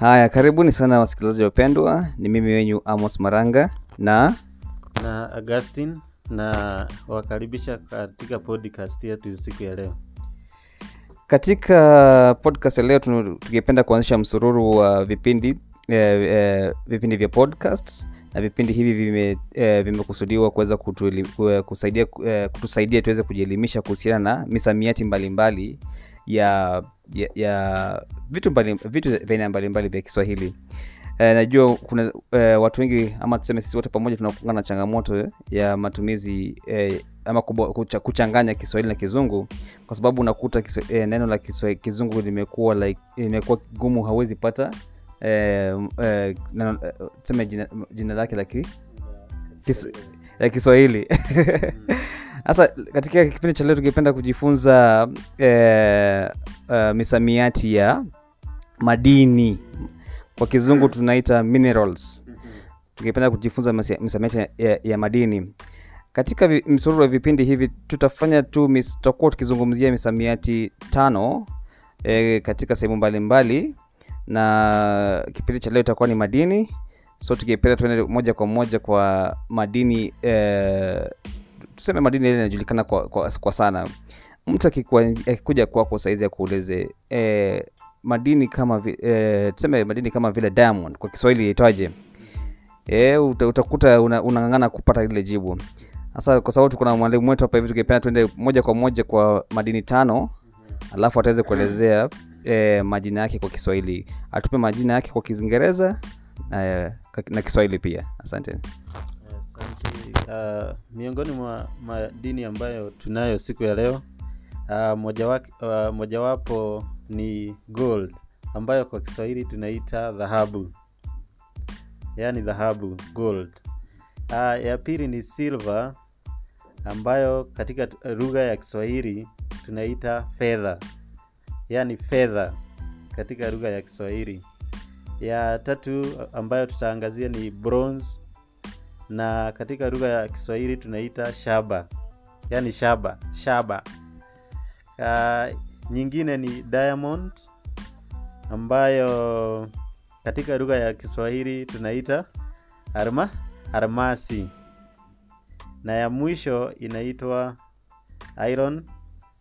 [0.00, 4.34] haya karibuni sana wasikilizaji wapendwa ni mimi wenyu amos maranga na
[5.02, 5.96] na Augustine
[6.30, 9.96] na wakaribisha katika podcast yetu siku ya leo.
[11.26, 15.48] katika podcast ya leo tungependa kuanzisha msururu wa vipindi
[15.88, 23.02] eh, eh, vipindi vya podcast na vipindi hivi vime, eh, vimekusudiwa kuweza kutusaidia, eh, kutusaidia
[23.02, 25.78] tuweze kujielimisha kuhusiana na misamiati mbalimbali
[26.34, 26.82] ya
[27.14, 30.54] ya, ya vitu mbali, vitu vya aina mbalimbali vya kiswahili.
[31.18, 35.76] Eh, najua kuna eh, watu wengi ama tuseme sisi wote pamoja tunakuanga na changamoto ya
[35.76, 39.46] matumizi eh, ama kucha, kuchanganya kiswahili na kizungu
[39.86, 44.70] kwa sababu unakuta kiswa, eh, neno la Kiswahili kizungu limekuwa like limekuwa gumu hawezi pata
[45.20, 48.44] eh, eh, neno, eh, tuseme jina, jina lake la
[49.64, 49.88] kis,
[50.52, 51.08] kiswahili
[52.46, 56.30] sasa katika kipindi cha leo tungependa kujifunza eh,
[56.68, 58.04] uh, misamiati ya
[58.80, 59.58] madini.
[60.38, 62.22] Kwa kizungu tunaita minerals.
[62.96, 65.54] Tungependa kujifunza misamiati ya, ya, madini.
[66.12, 71.46] Katika msururu wa vipindi hivi tutafanya tu tutakuwa tukizungumzia misamiati tano
[72.04, 73.74] e, katika sehemu mbalimbali.
[74.26, 76.70] Na kipindi cha leo itakuwa ni madini.
[77.18, 81.10] So tungependa tuende moja kwa moja kwa madini e,
[81.80, 83.88] tuseme madini ile inajulikana kwa, kwa, kwa sana.
[84.46, 87.64] Mtu akikuja kwako saizi akuulize eh,
[88.02, 91.90] madini kama vi, e, tuseme madini kama vile diamond kwa kiswahili yaitwaje?
[92.86, 95.58] Eh, utakuta unang'ang'ana una- kupata ile jibu.
[96.14, 99.44] Sasa kwa sababu tuko na mwalimu wetu hapa hivi tungependa tuende moja kwa moja kwa
[99.54, 100.30] madini tano
[100.92, 102.08] alafu ataweze kuelezea
[102.44, 104.06] eh, majina yake kwa kiswahili.
[104.32, 106.00] Atupe majina yake kwa kiingereza
[106.50, 106.92] na,
[107.30, 108.06] na kiswahili pia.
[108.18, 108.56] Asante.
[110.12, 114.02] Uh, miongoni mwa madini ambayo tunayo siku ya leo
[114.68, 116.40] uh, mojawapo uh, moja
[117.08, 118.14] ni gold
[118.54, 120.72] ambayo kwa Kiswahili tunaita dhahabu,
[122.16, 123.50] yaani dhahabu gold.
[124.30, 125.94] Uh, ya pili ni silver
[126.84, 129.28] ambayo katika t- lugha ya Kiswahili
[129.64, 130.78] tunaita fedha,
[131.68, 132.54] yaani fedha
[133.16, 134.42] katika lugha ya Kiswahili.
[135.20, 138.06] Ya tatu ambayo tutaangazia ni bronze
[139.10, 141.88] na katika lugha ya Kiswahili tunaita shaba,
[142.50, 143.82] yaani shaba shaba.
[144.98, 145.60] Uh,
[145.90, 147.32] nyingine ni diamond
[148.50, 149.68] ambayo
[150.24, 152.24] katika lugha ya Kiswahili tunaita
[152.94, 153.30] arma
[153.72, 154.48] armasi,
[155.84, 157.56] na ya mwisho inaitwa
[158.48, 158.86] iron,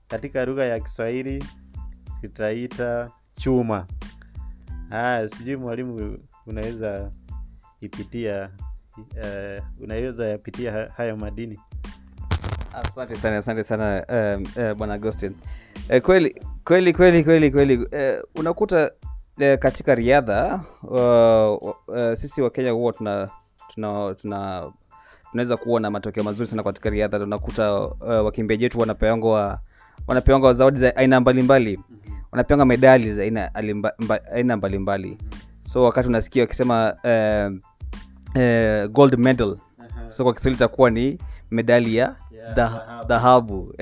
[0.08, 1.44] katika lugha ya Kiswahili
[2.22, 3.88] tutaita chuma.
[4.92, 7.12] Ah, sijui mwalimu unaweza
[7.80, 8.50] ipitia
[9.18, 11.60] uh, unaweza yapitia hayo madini.
[12.74, 15.36] Asante sana asante sana um, uh, bwana agostin
[15.90, 17.86] uh, kweli kweli kweli kweli kweli uh,
[18.40, 18.92] unakuta
[19.38, 23.30] uh, katika riadha uh, uh, sisi wakenya huwa tuna
[23.74, 24.72] tuna tuna
[25.32, 27.20] tunaweza kuona matokeo mazuri sana katika riadha.
[27.20, 27.96] Unakuta uh,
[28.26, 29.60] wakimbiaji wetu wanapeangwa
[30.08, 31.80] wanapeangwa zawadi za aina mbalimbali.
[32.32, 35.18] Wanapeangwa medali za aina alimba- mba- aina mbalimbali.
[35.62, 37.69] So wakati unasikia wakisema uh,
[38.36, 39.58] uh, gold medal.
[40.08, 41.18] So kwa kiswahili itakuwa ni
[41.52, 43.74] medali ya Ya dha- dhahabu.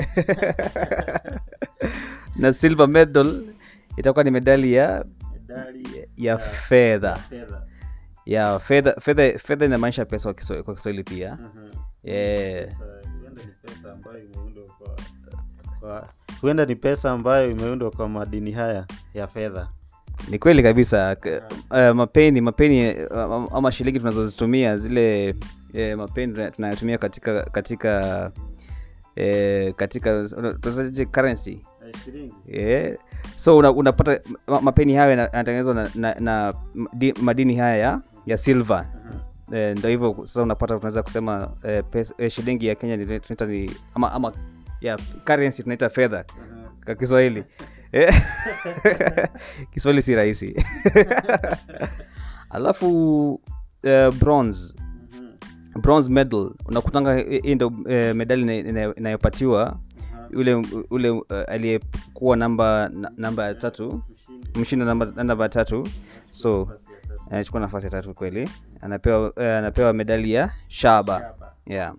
[2.42, 3.44] na silver medal
[3.98, 7.16] itakuwa ni medali ya medali ya fedha.
[7.16, 7.64] fedha.
[8.26, 10.34] Ya fedha fedha fedha inamaanisha pesa
[10.64, 11.38] kwa kiswahili pia.
[12.04, 12.70] Yeah.
[15.80, 16.10] kwa
[16.42, 19.70] huenda ni pesa ambayo imeundwa kwa madini haya ya fedha
[20.30, 21.18] ni kweli kabisa.
[21.72, 25.36] Uh, mapeni mapeni uh, ama shilingi tunazozitumia zile
[25.74, 28.32] uh, mapeni tuna- tunayotumia katika katika
[29.18, 31.62] uh, katika uh, currency.
[32.48, 32.98] Yeah.
[33.36, 36.54] so una, unapata ma- mapeni hayo yanatengenezwa na, na, na
[36.94, 38.86] di, madini haya ya, ya silver.
[39.54, 43.46] Eh, ndo hivyo sasa unapata tunaweza kusema eh, pes, eh, shilingi ya kenya ni- tunaita
[43.46, 44.34] ni ama ama
[44.82, 46.26] ya currency tunaita fedha
[46.86, 47.40] kwa kiswahili.
[47.40, 47.46] Eh,
[49.74, 50.56] kiswahili si rahisi.
[52.50, 53.34] Alafu
[53.84, 54.74] uh, bronze.
[55.82, 56.52] Bronze medal.
[56.66, 59.80] Unakutanga hii ndo eh, medali ina- ina- inayopatiwa
[60.34, 60.56] ule
[60.92, 64.02] ule uh, aliyekuwa namba namba ya tatu.
[64.56, 65.88] Mshindo namba namba ya tatu.
[66.32, 66.70] So
[67.32, 68.50] anachukua nafasi ya tatu kweli.
[68.82, 71.34] Anapewa uh, anapewa medali ya shaba.
[71.66, 71.94] Yeah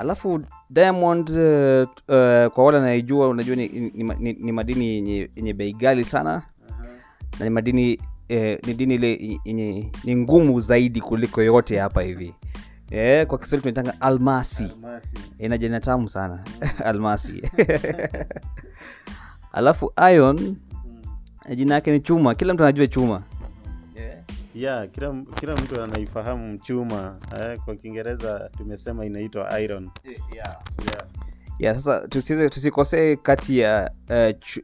[0.00, 5.72] alafu diamond uh, uh, kwa wale anaijua unajua ni, ni, ni, ni madini yenye, bei
[5.72, 6.42] ghali sana.
[7.38, 12.34] Na ni madini eh, ni dini ile yenye ni ngumu zaidi kuliko yote hapa hivi.
[12.90, 14.68] Yeah, kwa kiswahili tunaitanga almasi.
[15.38, 16.44] Ina jina tamu sana.
[16.84, 17.42] Almasi.
[19.52, 20.56] Alafu ion
[21.54, 22.34] jina yake ni chuma.
[22.34, 23.22] Kila mtu anajua chuma
[24.62, 29.90] yeah kila, kila mtu anaifahamu chuma eh, kwa kiingereza tumesema inaitwa iron.
[30.34, 30.56] Yeah.
[31.58, 34.62] ya sasa tusiweze tusikosee kati ya uh, ch-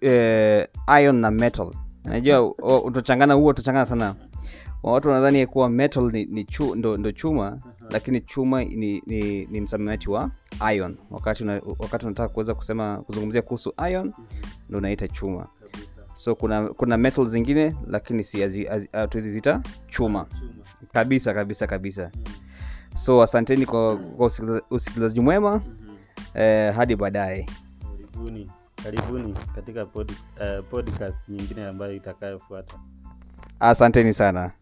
[0.89, 1.73] uh, iron na metal.
[2.05, 4.15] Najua o- utachangana huo utachangana sana.
[4.83, 7.59] Watu wanadhani kuwa metal ni, ni chu, ndo, ndo chuma
[7.91, 10.31] lakini chuma ni, ni, ni msamiati wa
[10.75, 14.13] ion wakati una, wakati unataka kuweza kusema kuzungumzia kuhusu ion
[14.69, 15.47] ndo unaita chuma
[16.27, 20.27] so kuna kuna metal zingine lakini si hatuwezi zita chuma.
[20.93, 22.11] Kabisa kabisa kabisa.
[22.97, 24.31] So asanteni kwa, kwa
[24.71, 25.63] usikilizaji mwema.
[26.35, 27.47] Eh, hadi baadaye.
[28.13, 28.51] Karibuni
[28.83, 32.75] karibuni katika pod, uh, podcast nyingine ambayo itakayofuata.
[33.61, 34.53] Asanteni sana